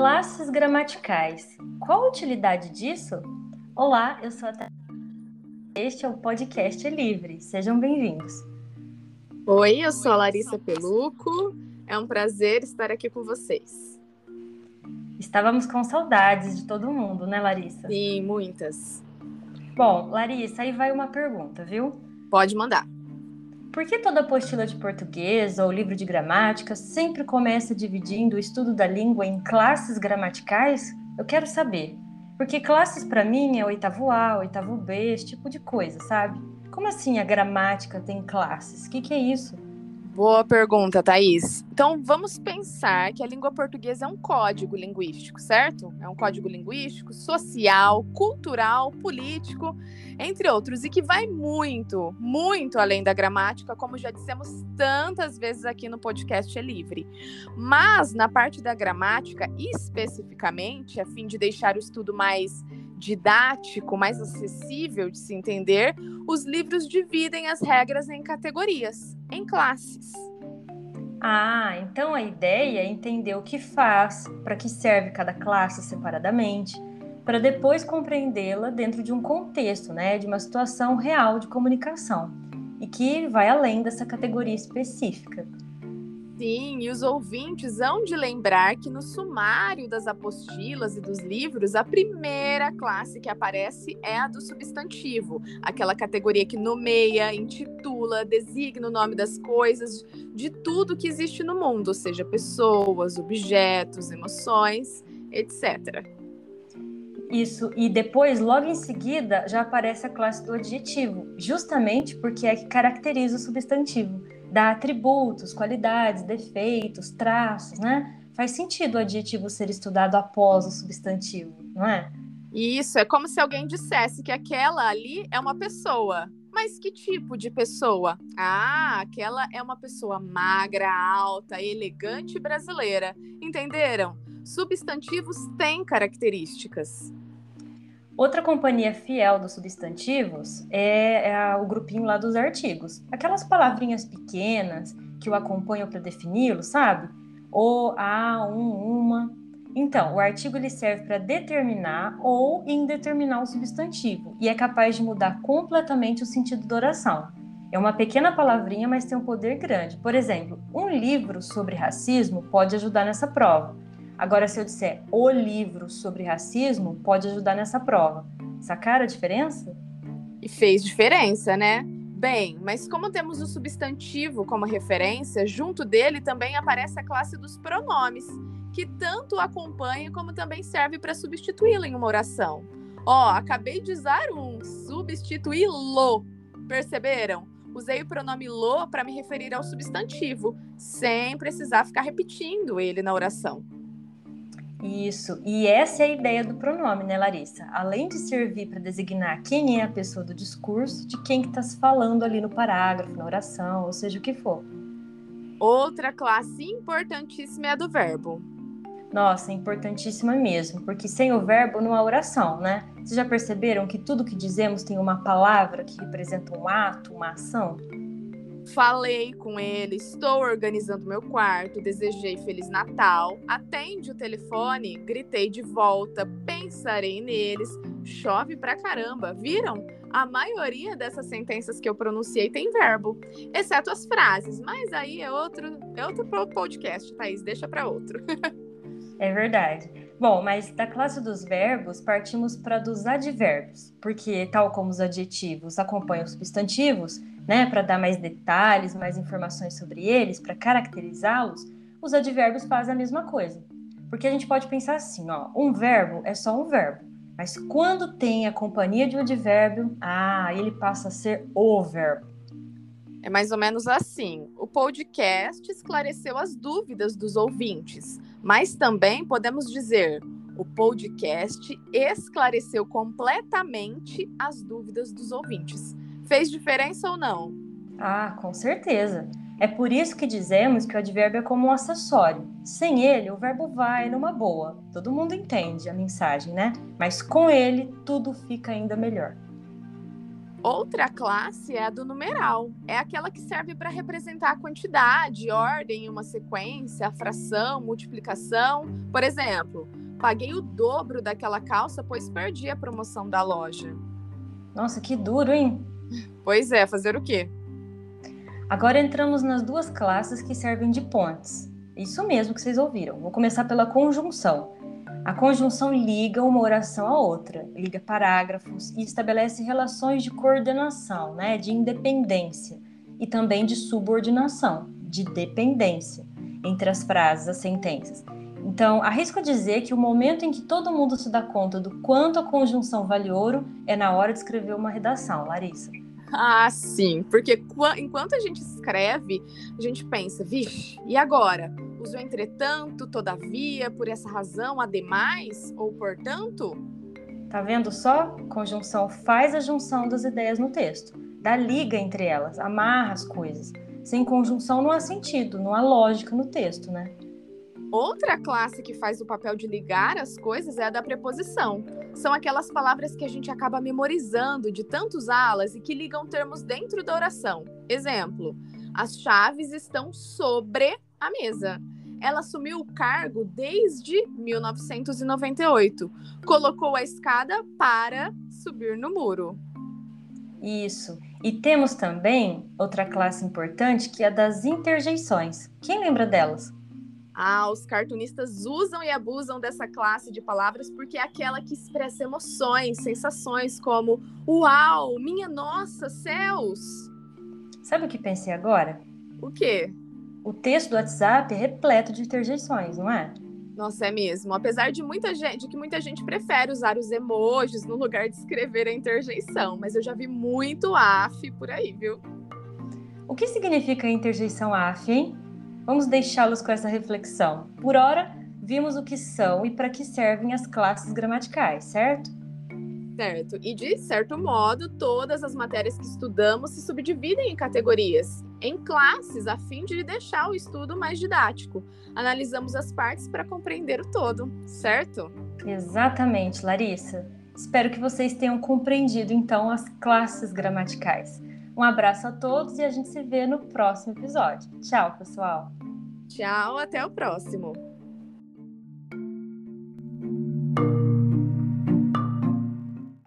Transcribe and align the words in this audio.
Classes 0.00 0.48
gramaticais. 0.48 1.58
Qual 1.78 2.04
a 2.04 2.08
utilidade 2.08 2.70
disso? 2.70 3.16
Olá, 3.76 4.18
eu 4.22 4.30
sou 4.30 4.48
a 4.48 4.52
Thaís. 4.52 4.72
Este 5.74 6.06
é 6.06 6.08
o 6.08 6.16
podcast 6.16 6.88
Livre. 6.88 7.38
Sejam 7.42 7.78
bem-vindos. 7.78 8.32
Oi, 9.46 9.80
eu 9.80 9.92
sou 9.92 10.12
a 10.12 10.16
Larissa 10.16 10.58
Peluco. 10.58 11.54
É 11.86 11.98
um 11.98 12.06
prazer 12.06 12.62
estar 12.62 12.90
aqui 12.90 13.10
com 13.10 13.22
vocês. 13.22 14.00
Estávamos 15.18 15.66
com 15.66 15.84
saudades 15.84 16.58
de 16.58 16.66
todo 16.66 16.90
mundo, 16.90 17.26
né, 17.26 17.38
Larissa? 17.38 17.86
Sim, 17.86 18.22
muitas. 18.22 19.04
Bom, 19.76 20.08
Larissa, 20.08 20.62
aí 20.62 20.72
vai 20.72 20.90
uma 20.92 21.08
pergunta, 21.08 21.62
viu? 21.62 22.00
Pode 22.30 22.54
mandar. 22.56 22.86
Por 23.72 23.86
que 23.86 24.00
toda 24.00 24.20
apostila 24.20 24.66
de 24.66 24.74
português 24.74 25.60
ou 25.60 25.70
livro 25.70 25.94
de 25.94 26.04
gramática 26.04 26.74
sempre 26.74 27.22
começa 27.22 27.72
dividindo 27.72 28.34
o 28.34 28.38
estudo 28.38 28.74
da 28.74 28.84
língua 28.84 29.24
em 29.24 29.40
classes 29.40 29.96
gramaticais? 29.96 30.92
Eu 31.16 31.24
quero 31.24 31.46
saber. 31.46 31.96
Porque 32.36 32.58
classes 32.58 33.04
para 33.04 33.24
mim 33.24 33.60
é 33.60 33.64
oitavo 33.64 34.10
A, 34.10 34.38
oitavo 34.38 34.76
B, 34.76 35.12
esse 35.12 35.26
tipo 35.26 35.48
de 35.48 35.60
coisa, 35.60 36.00
sabe? 36.00 36.40
Como 36.72 36.88
assim 36.88 37.20
a 37.20 37.24
gramática 37.24 38.00
tem 38.00 38.24
classes? 38.24 38.86
O 38.86 38.90
que, 38.90 39.02
que 39.02 39.14
é 39.14 39.18
isso? 39.18 39.54
Boa 40.20 40.44
pergunta, 40.44 41.02
Thaís. 41.02 41.64
Então, 41.72 42.02
vamos 42.04 42.38
pensar 42.38 43.10
que 43.14 43.22
a 43.22 43.26
língua 43.26 43.50
portuguesa 43.50 44.04
é 44.04 44.06
um 44.06 44.18
código 44.18 44.76
linguístico, 44.76 45.40
certo? 45.40 45.94
É 45.98 46.06
um 46.06 46.14
código 46.14 46.46
linguístico, 46.46 47.10
social, 47.10 48.04
cultural, 48.12 48.90
político, 48.90 49.74
entre 50.18 50.46
outros, 50.50 50.84
e 50.84 50.90
que 50.90 51.00
vai 51.00 51.26
muito, 51.26 52.14
muito 52.20 52.78
além 52.78 53.02
da 53.02 53.14
gramática, 53.14 53.74
como 53.74 53.96
já 53.96 54.10
dissemos 54.10 54.62
tantas 54.76 55.38
vezes 55.38 55.64
aqui 55.64 55.88
no 55.88 55.96
podcast 55.96 56.58
É 56.58 56.60
Livre. 56.60 57.08
Mas, 57.56 58.12
na 58.12 58.28
parte 58.28 58.60
da 58.60 58.74
gramática, 58.74 59.50
especificamente, 59.56 61.00
a 61.00 61.06
fim 61.06 61.26
de 61.26 61.38
deixar 61.38 61.76
o 61.76 61.78
estudo 61.78 62.12
mais 62.12 62.62
didático, 63.00 63.96
mais 63.96 64.20
acessível 64.20 65.10
de 65.10 65.18
se 65.18 65.34
entender, 65.34 65.96
os 66.28 66.44
livros 66.44 66.86
dividem 66.86 67.48
as 67.48 67.60
regras 67.62 68.08
em 68.08 68.22
categorias, 68.22 69.16
em 69.32 69.44
classes. 69.44 70.12
Ah, 71.18 71.78
então 71.78 72.14
a 72.14 72.22
ideia 72.22 72.80
é 72.80 72.86
entender 72.86 73.34
o 73.34 73.42
que 73.42 73.58
faz, 73.58 74.24
para 74.44 74.54
que 74.54 74.68
serve 74.68 75.10
cada 75.10 75.32
classe 75.32 75.82
separadamente, 75.82 76.80
para 77.24 77.38
depois 77.38 77.82
compreendê-la 77.82 78.70
dentro 78.70 79.02
de 79.02 79.12
um 79.12 79.20
contexto, 79.20 79.92
né, 79.92 80.18
de 80.18 80.26
uma 80.26 80.38
situação 80.38 80.96
real 80.96 81.38
de 81.38 81.46
comunicação 81.46 82.30
e 82.80 82.86
que 82.86 83.28
vai 83.28 83.48
além 83.48 83.82
dessa 83.82 84.06
categoria 84.06 84.54
específica. 84.54 85.46
Sim, 86.40 86.78
e 86.80 86.88
os 86.88 87.02
ouvintes 87.02 87.82
hão 87.82 88.02
de 88.02 88.16
lembrar 88.16 88.74
que 88.76 88.88
no 88.88 89.02
sumário 89.02 89.86
das 89.86 90.06
apostilas 90.06 90.96
e 90.96 91.00
dos 91.02 91.18
livros, 91.18 91.74
a 91.74 91.84
primeira 91.84 92.72
classe 92.72 93.20
que 93.20 93.28
aparece 93.28 93.98
é 94.02 94.16
a 94.16 94.26
do 94.26 94.40
substantivo, 94.40 95.42
aquela 95.60 95.94
categoria 95.94 96.46
que 96.46 96.56
nomeia, 96.56 97.34
intitula, 97.34 98.24
designa 98.24 98.88
o 98.88 98.90
nome 98.90 99.14
das 99.14 99.36
coisas, 99.36 100.02
de 100.32 100.48
tudo 100.48 100.96
que 100.96 101.06
existe 101.06 101.44
no 101.44 101.60
mundo, 101.60 101.92
seja 101.92 102.24
pessoas, 102.24 103.18
objetos, 103.18 104.10
emoções, 104.10 105.04
etc. 105.30 106.06
Isso, 107.30 107.70
e 107.76 107.86
depois, 107.86 108.40
logo 108.40 108.64
em 108.64 108.74
seguida, 108.74 109.44
já 109.46 109.60
aparece 109.60 110.06
a 110.06 110.08
classe 110.08 110.42
do 110.46 110.54
adjetivo, 110.54 111.34
justamente 111.36 112.16
porque 112.16 112.46
é 112.46 112.56
que 112.56 112.64
caracteriza 112.64 113.36
o 113.36 113.38
substantivo 113.38 114.39
dá 114.50 114.70
atributos, 114.70 115.52
qualidades, 115.52 116.22
defeitos, 116.22 117.10
traços, 117.10 117.78
né? 117.78 118.20
Faz 118.34 118.52
sentido 118.52 118.94
o 118.94 118.98
adjetivo 118.98 119.50
ser 119.50 119.70
estudado 119.70 120.14
após 120.14 120.66
o 120.66 120.70
substantivo, 120.70 121.54
não 121.74 121.86
é? 121.86 122.10
Isso, 122.52 122.98
é 122.98 123.04
como 123.04 123.28
se 123.28 123.40
alguém 123.40 123.66
dissesse 123.66 124.22
que 124.22 124.32
aquela 124.32 124.88
ali 124.88 125.26
é 125.30 125.38
uma 125.38 125.54
pessoa. 125.54 126.28
Mas 126.52 126.78
que 126.78 126.90
tipo 126.90 127.36
de 127.36 127.48
pessoa? 127.48 128.18
Ah, 128.36 129.00
aquela 129.00 129.46
é 129.52 129.62
uma 129.62 129.76
pessoa 129.76 130.18
magra, 130.18 130.90
alta, 130.90 131.62
elegante 131.62 132.40
brasileira. 132.40 133.14
Entenderam? 133.40 134.18
Substantivos 134.44 135.36
têm 135.56 135.84
características. 135.84 137.12
Outra 138.20 138.42
companhia 138.42 138.92
fiel 138.92 139.38
dos 139.38 139.52
substantivos 139.52 140.66
é, 140.68 141.30
é 141.30 141.56
o 141.56 141.64
grupinho 141.64 142.04
lá 142.04 142.18
dos 142.18 142.36
artigos. 142.36 143.02
Aquelas 143.10 143.42
palavrinhas 143.42 144.04
pequenas 144.04 144.94
que 145.18 145.30
o 145.30 145.34
acompanham 145.34 145.88
para 145.88 146.00
defini-lo, 146.00 146.62
sabe? 146.62 147.08
O, 147.50 147.94
a, 147.96 148.46
um, 148.46 148.98
uma. 148.98 149.32
Então, 149.74 150.16
o 150.16 150.20
artigo 150.20 150.58
ele 150.58 150.68
serve 150.68 151.04
para 151.04 151.16
determinar 151.16 152.18
ou 152.22 152.62
indeterminar 152.66 153.42
o 153.42 153.46
substantivo 153.46 154.36
e 154.38 154.50
é 154.50 154.54
capaz 154.54 154.96
de 154.96 155.02
mudar 155.02 155.40
completamente 155.40 156.22
o 156.22 156.26
sentido 156.26 156.66
da 156.66 156.76
oração. 156.76 157.28
É 157.72 157.78
uma 157.78 157.94
pequena 157.94 158.32
palavrinha, 158.32 158.86
mas 158.86 159.06
tem 159.06 159.16
um 159.16 159.24
poder 159.24 159.56
grande. 159.56 159.96
Por 159.96 160.14
exemplo, 160.14 160.62
um 160.74 160.90
livro 160.90 161.40
sobre 161.40 161.74
racismo 161.74 162.42
pode 162.50 162.76
ajudar 162.76 163.06
nessa 163.06 163.26
prova. 163.26 163.74
Agora, 164.20 164.46
se 164.46 164.60
eu 164.60 164.66
disser 164.66 165.02
o 165.10 165.30
livro 165.30 165.88
sobre 165.88 166.24
racismo, 166.24 166.96
pode 166.96 167.26
ajudar 167.26 167.56
nessa 167.56 167.80
prova. 167.80 168.26
Sacaram 168.60 169.04
a 169.04 169.06
diferença? 169.06 169.74
E 170.42 170.46
fez 170.46 170.84
diferença, 170.84 171.56
né? 171.56 171.82
Bem, 171.86 172.58
mas 172.60 172.86
como 172.86 173.10
temos 173.10 173.40
o 173.40 173.46
substantivo 173.46 174.44
como 174.44 174.66
referência, 174.66 175.46
junto 175.46 175.86
dele 175.86 176.20
também 176.20 176.54
aparece 176.54 177.00
a 177.00 177.02
classe 177.02 177.38
dos 177.38 177.56
pronomes, 177.56 178.26
que 178.74 178.84
tanto 178.84 179.40
acompanha 179.40 180.12
como 180.12 180.34
também 180.34 180.62
serve 180.62 180.98
para 180.98 181.14
substituí-lo 181.14 181.86
em 181.86 181.94
uma 181.94 182.06
oração. 182.06 182.62
Ó, 183.06 183.24
oh, 183.24 183.30
acabei 183.30 183.80
de 183.80 183.90
usar 183.90 184.28
um 184.32 184.62
substituí-lo. 184.62 186.26
Perceberam? 186.68 187.48
Usei 187.74 188.02
o 188.02 188.06
pronome 188.06 188.50
lo 188.50 188.86
para 188.88 189.02
me 189.02 189.14
referir 189.14 189.54
ao 189.54 189.64
substantivo, 189.64 190.54
sem 190.76 191.38
precisar 191.38 191.86
ficar 191.86 192.02
repetindo 192.02 192.78
ele 192.78 193.00
na 193.00 193.14
oração. 193.14 193.64
Isso, 194.82 195.40
e 195.44 195.66
essa 195.66 196.02
é 196.02 196.06
a 196.06 196.14
ideia 196.14 196.42
do 196.42 196.54
pronome, 196.54 197.04
né, 197.04 197.18
Larissa? 197.18 197.66
Além 197.72 198.08
de 198.08 198.16
servir 198.16 198.66
para 198.66 198.80
designar 198.80 199.42
quem 199.42 199.80
é 199.80 199.84
a 199.84 199.88
pessoa 199.88 200.24
do 200.24 200.34
discurso, 200.34 201.06
de 201.06 201.20
quem 201.22 201.42
que 201.42 201.48
está 201.48 201.62
se 201.62 201.78
falando 201.78 202.22
ali 202.22 202.40
no 202.40 202.48
parágrafo, 202.48 203.14
na 203.14 203.24
oração, 203.24 203.84
ou 203.84 203.92
seja 203.92 204.18
o 204.18 204.22
que 204.22 204.32
for. 204.32 204.64
Outra 205.58 206.12
classe 206.12 206.64
importantíssima 206.64 207.66
é 207.66 207.70
a 207.70 207.76
do 207.76 207.88
verbo. 207.88 208.40
Nossa, 209.12 209.52
importantíssima 209.52 210.34
mesmo, 210.34 210.82
porque 210.82 211.08
sem 211.08 211.32
o 211.32 211.44
verbo 211.44 211.80
não 211.80 211.92
há 211.92 212.02
oração, 212.02 212.58
né? 212.58 212.88
Vocês 212.94 213.16
já 213.16 213.24
perceberam 213.24 213.86
que 213.86 213.98
tudo 213.98 214.24
que 214.24 214.36
dizemos 214.36 214.82
tem 214.84 214.98
uma 214.98 215.22
palavra 215.22 215.84
que 215.84 215.98
representa 216.00 216.56
um 216.56 216.68
ato, 216.68 217.12
uma 217.12 217.30
ação? 217.30 217.76
Falei 218.74 219.32
com 219.32 219.58
ele, 219.58 219.96
estou 219.96 220.40
organizando 220.40 221.04
meu 221.04 221.20
quarto, 221.20 221.80
desejei 221.80 222.36
Feliz 222.38 222.68
Natal, 222.68 223.38
atende 223.48 224.12
o 224.12 224.14
telefone, 224.14 224.96
gritei 224.98 225.50
de 225.50 225.60
volta, 225.60 226.24
pensarei 226.46 227.20
neles, 227.20 227.68
chove 228.04 228.56
pra 228.56 228.76
caramba. 228.76 229.34
Viram? 229.34 229.84
A 230.10 230.26
maioria 230.26 230.96
dessas 230.96 231.26
sentenças 231.26 231.80
que 231.80 231.88
eu 231.88 231.94
pronunciei 231.94 232.50
tem 232.50 232.70
verbo, 232.70 233.18
exceto 233.54 233.90
as 233.90 234.04
frases, 234.06 234.60
mas 234.60 234.92
aí 234.92 235.20
é 235.20 235.30
outro, 235.30 235.78
é 235.96 236.06
outro 236.06 236.26
podcast, 236.26 237.12
Thaís, 237.14 237.42
deixa 237.42 237.68
para 237.68 237.88
outro. 237.88 238.24
é 239.18 239.32
verdade. 239.32 239.90
Bom, 240.18 240.42
mas 240.42 240.70
da 240.72 240.86
classe 240.86 241.22
dos 241.22 241.44
verbos, 241.44 242.00
partimos 242.00 242.56
para 242.56 242.78
dos 242.78 243.06
advérbios, 243.06 243.94
porque, 244.02 244.46
tal 244.46 244.70
como 244.70 244.90
os 244.90 245.00
adjetivos 245.00 245.78
acompanham 245.78 246.24
os 246.24 246.32
substantivos, 246.32 247.20
né, 247.46 247.66
para 247.66 247.82
dar 247.82 247.98
mais 247.98 248.16
detalhes, 248.16 248.94
mais 248.94 249.16
informações 249.16 249.76
sobre 249.78 250.04
eles, 250.04 250.40
para 250.40 250.54
caracterizá-los, 250.54 251.64
os 252.00 252.14
advérbios 252.14 252.64
fazem 252.64 252.94
a 252.94 252.96
mesma 252.96 253.24
coisa. 253.24 253.62
Porque 254.08 254.26
a 254.26 254.30
gente 254.30 254.46
pode 254.46 254.66
pensar 254.68 254.96
assim, 254.96 255.30
ó, 255.30 255.48
um 255.54 255.72
verbo 255.72 256.22
é 256.24 256.34
só 256.34 256.60
um 256.60 256.68
verbo, 256.68 257.04
mas 257.36 257.56
quando 257.56 258.12
tem 258.14 258.46
a 258.46 258.52
companhia 258.52 259.08
de 259.08 259.16
um 259.16 259.20
advérbio, 259.20 259.96
ah, 260.00 260.52
ele 260.54 260.72
passa 260.72 261.08
a 261.08 261.10
ser 261.10 261.48
o 261.54 261.82
verbo. 261.82 262.26
É 263.22 263.28
mais 263.28 263.52
ou 263.52 263.58
menos 263.58 263.86
assim. 263.86 264.48
O 264.56 264.66
podcast 264.66 265.70
esclareceu 265.70 266.38
as 266.38 266.56
dúvidas 266.56 267.14
dos 267.14 267.36
ouvintes, 267.36 268.18
mas 268.42 268.74
também 268.74 269.24
podemos 269.24 269.70
dizer 269.70 270.22
o 270.60 270.64
podcast 270.64 271.78
esclareceu 271.90 272.84
completamente 272.84 274.30
as 274.38 274.62
dúvidas 274.62 275.10
dos 275.10 275.32
ouvintes. 275.32 275.96
Fez 276.30 276.48
diferença 276.48 277.10
ou 277.10 277.16
não? 277.16 277.52
Ah, 277.98 278.36
com 278.40 278.54
certeza. 278.54 279.28
É 279.58 279.66
por 279.66 279.92
isso 279.92 280.16
que 280.16 280.28
dizemos 280.28 280.86
que 280.86 280.94
o 280.94 280.98
advérbio 280.98 281.40
é 281.40 281.42
como 281.42 281.66
um 281.66 281.72
acessório. 281.72 282.48
Sem 282.64 283.04
ele, 283.04 283.32
o 283.32 283.36
verbo 283.36 283.66
vai 283.66 284.08
numa 284.08 284.30
boa. 284.30 284.80
Todo 284.92 285.10
mundo 285.10 285.34
entende 285.34 285.88
a 285.88 285.92
mensagem, 285.92 286.54
né? 286.54 286.72
Mas 286.96 287.20
com 287.20 287.50
ele, 287.50 287.92
tudo 288.06 288.32
fica 288.32 288.70
ainda 288.70 288.94
melhor. 288.94 289.36
Outra 290.62 291.08
classe 291.08 291.74
é 291.74 291.86
a 291.86 291.90
do 291.90 292.04
numeral. 292.04 292.70
É 292.86 292.96
aquela 292.96 293.28
que 293.28 293.40
serve 293.40 293.74
para 293.74 293.90
representar 293.90 294.52
a 294.52 294.56
quantidade, 294.56 295.50
ordem 295.50 296.04
em 296.04 296.08
uma 296.08 296.22
sequência, 296.22 297.10
fração, 297.10 297.80
multiplicação. 297.80 298.86
Por 299.10 299.24
exemplo, 299.24 299.90
paguei 300.20 300.54
o 300.54 300.62
dobro 300.62 301.20
daquela 301.20 301.60
calça, 301.60 302.04
pois 302.04 302.30
perdi 302.30 302.70
a 302.70 302.76
promoção 302.76 303.28
da 303.28 303.42
loja. 303.42 303.92
Nossa, 304.76 305.00
que 305.00 305.16
duro, 305.16 305.50
hein? 305.50 305.89
Pois 306.44 306.72
é, 306.72 306.86
fazer 306.86 307.16
o 307.16 307.22
quê? 307.22 307.48
Agora 308.68 309.00
entramos 309.00 309.42
nas 309.42 309.62
duas 309.62 309.90
classes 309.90 310.42
que 310.42 310.54
servem 310.54 310.90
de 310.90 311.00
pontes. 311.00 311.70
Isso 311.96 312.26
mesmo 312.26 312.54
que 312.54 312.60
vocês 312.60 312.78
ouviram. 312.78 313.18
Vou 313.18 313.30
começar 313.30 313.64
pela 313.64 313.86
conjunção. 313.86 314.72
A 315.24 315.34
conjunção 315.34 315.92
liga 315.92 316.42
uma 316.42 316.60
oração 316.60 317.06
à 317.06 317.18
outra, 317.18 317.68
liga 317.74 318.00
parágrafos 318.00 318.90
e 318.96 319.02
estabelece 319.02 319.62
relações 319.62 320.22
de 320.22 320.30
coordenação, 320.30 321.34
né, 321.34 321.58
de 321.58 321.72
independência 321.72 322.78
e 323.18 323.26
também 323.26 323.66
de 323.66 323.76
subordinação, 323.76 324.88
de 325.02 325.24
dependência 325.24 326.24
entre 326.64 326.88
as 326.88 327.02
frases, 327.02 327.48
as 327.48 327.58
sentenças. 327.58 328.24
Então, 328.64 329.02
arrisco 329.02 329.42
dizer 329.42 329.82
que 329.82 329.94
o 329.94 329.96
momento 329.96 330.44
em 330.44 330.50
que 330.50 330.62
todo 330.62 330.90
mundo 330.90 331.16
se 331.16 331.30
dá 331.30 331.42
conta 331.42 331.80
do 331.80 331.98
quanto 332.00 332.38
a 332.38 332.42
conjunção 332.42 333.06
vale 333.06 333.30
ouro 333.30 333.64
é 333.86 333.96
na 333.96 334.12
hora 334.12 334.32
de 334.32 334.38
escrever 334.38 334.74
uma 334.74 334.90
redação, 334.90 335.46
Larissa. 335.46 335.90
Ah, 336.32 336.68
sim, 336.70 337.24
porque 337.24 337.60
enquanto 337.96 338.34
a 338.34 338.38
gente 338.38 338.60
escreve, 338.60 339.42
a 339.76 339.82
gente 339.82 340.04
pensa, 340.04 340.44
vixe, 340.44 340.96
e 341.06 341.16
agora? 341.16 341.74
Uso 342.00 342.16
entretanto, 342.16 343.06
todavia, 343.08 343.90
por 343.90 344.08
essa 344.08 344.28
razão, 344.28 344.80
ademais 344.80 345.74
ou 345.76 345.92
portanto? 345.92 346.76
Tá 347.50 347.60
vendo 347.62 347.90
só? 347.90 348.36
Conjunção 348.48 349.08
faz 349.08 349.54
a 349.56 349.60
junção 349.60 350.08
das 350.08 350.22
ideias 350.22 350.58
no 350.58 350.70
texto, 350.70 351.18
dá 351.42 351.56
liga 351.56 351.96
entre 351.96 352.24
elas, 352.24 352.60
amarra 352.60 353.12
as 353.12 353.24
coisas. 353.24 353.72
Sem 354.04 354.24
conjunção 354.24 354.80
não 354.80 354.92
há 354.92 355.00
sentido, 355.00 355.58
não 355.58 355.74
há 355.74 355.82
lógica 355.82 356.34
no 356.34 356.46
texto, 356.46 356.92
né? 356.92 357.12
Outra 357.92 358.38
classe 358.38 358.82
que 358.82 358.94
faz 358.94 359.20
o 359.20 359.26
papel 359.26 359.56
de 359.56 359.66
ligar 359.66 360.16
as 360.16 360.38
coisas 360.38 360.78
é 360.78 360.84
a 360.84 360.90
da 360.90 361.02
preposição. 361.02 361.84
São 362.14 362.32
aquelas 362.32 362.70
palavras 362.70 363.16
que 363.16 363.24
a 363.24 363.28
gente 363.28 363.50
acaba 363.50 363.80
memorizando 363.80 364.70
de 364.70 364.84
tanto 364.84 365.16
usá-las 365.16 365.74
e 365.74 365.80
que 365.80 365.92
ligam 365.92 366.24
termos 366.24 366.62
dentro 366.62 367.02
da 367.02 367.14
oração. 367.14 367.64
Exemplo: 367.88 368.56
as 368.94 369.20
chaves 369.20 369.72
estão 369.72 370.12
sobre 370.12 370.96
a 371.18 371.30
mesa. 371.32 371.80
Ela 372.20 372.40
assumiu 372.40 372.78
o 372.78 372.84
cargo 372.84 373.44
desde 373.44 374.24
1998. 374.28 376.12
Colocou 376.46 376.94
a 376.94 377.02
escada 377.02 377.64
para 377.76 378.32
subir 378.62 378.96
no 378.96 379.12
muro. 379.12 379.58
Isso. 380.62 381.18
E 381.42 381.50
temos 381.50 381.94
também 381.94 382.70
outra 382.78 383.04
classe 383.04 383.44
importante 383.44 384.10
que 384.10 384.22
é 384.22 384.26
a 384.26 384.30
das 384.30 384.64
interjeições. 384.64 385.68
Quem 385.80 385.98
lembra 385.98 386.26
delas? 386.26 386.70
Ah, 387.42 387.70
os 387.70 387.86
cartunistas 387.86 388.66
usam 388.66 389.02
e 389.02 389.08
abusam 389.08 389.58
dessa 389.58 389.88
classe 389.88 390.30
de 390.30 390.42
palavras 390.42 390.90
porque 390.90 391.16
é 391.16 391.22
aquela 391.22 391.62
que 391.62 391.72
expressa 391.72 392.24
emoções, 392.24 392.98
sensações 392.98 393.80
como 393.80 394.20
uau, 394.46 395.18
minha 395.18 395.48
nossa, 395.48 396.10
céus. 396.10 396.78
Sabe 397.82 398.04
o 398.04 398.08
que 398.08 398.18
pensei 398.18 398.52
agora? 398.52 399.00
O 399.40 399.50
quê? 399.50 399.90
O 400.44 400.52
texto 400.52 400.90
do 400.90 400.96
WhatsApp 400.96 401.54
é 401.54 401.56
repleto 401.56 402.12
de 402.12 402.20
interjeições, 402.20 402.98
não 402.98 403.10
é? 403.10 403.32
Nossa, 403.74 404.04
é 404.04 404.12
mesmo. 404.12 404.52
Apesar 404.52 404.92
de 404.92 405.02
muita 405.02 405.34
gente, 405.34 405.60
de 405.60 405.68
que 405.68 405.78
muita 405.78 405.98
gente 405.98 406.22
prefere 406.22 406.70
usar 406.70 406.98
os 406.98 407.10
emojis 407.10 407.86
no 407.86 407.96
lugar 407.96 408.28
de 408.28 408.36
escrever 408.36 408.86
a 408.86 408.92
interjeição, 408.92 409.78
mas 409.80 409.94
eu 409.94 410.02
já 410.02 410.12
vi 410.12 410.26
muito 410.26 410.94
AF 410.94 411.50
por 411.52 411.70
aí, 411.70 411.90
viu? 411.98 412.20
O 413.26 413.34
que 413.34 413.46
significa 413.46 414.06
interjeição 414.06 414.74
AF, 414.74 415.10
hein? 415.10 415.39
Vamos 415.90 416.06
deixá-los 416.06 416.62
com 416.62 416.70
essa 416.70 416.86
reflexão. 416.86 417.66
Por 417.82 417.96
ora, 417.96 418.30
vimos 418.62 418.94
o 418.94 419.02
que 419.02 419.16
são 419.16 419.66
e 419.66 419.72
para 419.72 419.90
que 419.90 420.04
servem 420.04 420.52
as 420.52 420.64
classes 420.64 421.12
gramaticais, 421.12 421.82
certo? 421.82 422.30
Certo. 423.16 423.58
E 423.60 423.74
de 423.74 423.98
certo 423.98 424.38
modo, 424.38 424.88
todas 424.88 425.42
as 425.42 425.52
matérias 425.52 425.98
que 425.98 426.04
estudamos 426.04 426.70
se 426.70 426.86
subdividem 426.86 427.50
em 427.50 427.56
categorias, 427.56 428.44
em 428.60 428.78
classes, 428.78 429.48
a 429.48 429.58
fim 429.58 429.84
de 429.84 430.04
deixar 430.04 430.48
o 430.48 430.54
estudo 430.54 430.96
mais 430.96 431.18
didático. 431.18 431.82
Analisamos 432.14 432.76
as 432.76 432.92
partes 432.92 433.26
para 433.26 433.44
compreender 433.44 434.00
o 434.00 434.08
todo, 434.12 434.48
certo? 434.66 435.28
Exatamente, 435.66 436.64
Larissa. 436.64 437.26
Espero 437.56 437.90
que 437.90 437.98
vocês 437.98 438.34
tenham 438.34 438.60
compreendido 438.60 439.32
então 439.32 439.68
as 439.68 439.88
classes 440.00 440.52
gramaticais. 440.52 441.42
Um 441.76 441.82
abraço 441.82 442.28
a 442.28 442.32
todos 442.32 442.78
e 442.78 442.84
a 442.84 442.90
gente 442.90 443.08
se 443.08 443.24
vê 443.24 443.44
no 443.44 443.58
próximo 443.58 444.12
episódio. 444.12 444.70
Tchau, 444.82 445.16
pessoal! 445.18 445.79
Tchau, 446.30 446.78
até 446.78 447.04
o 447.04 447.10
próximo! 447.10 447.89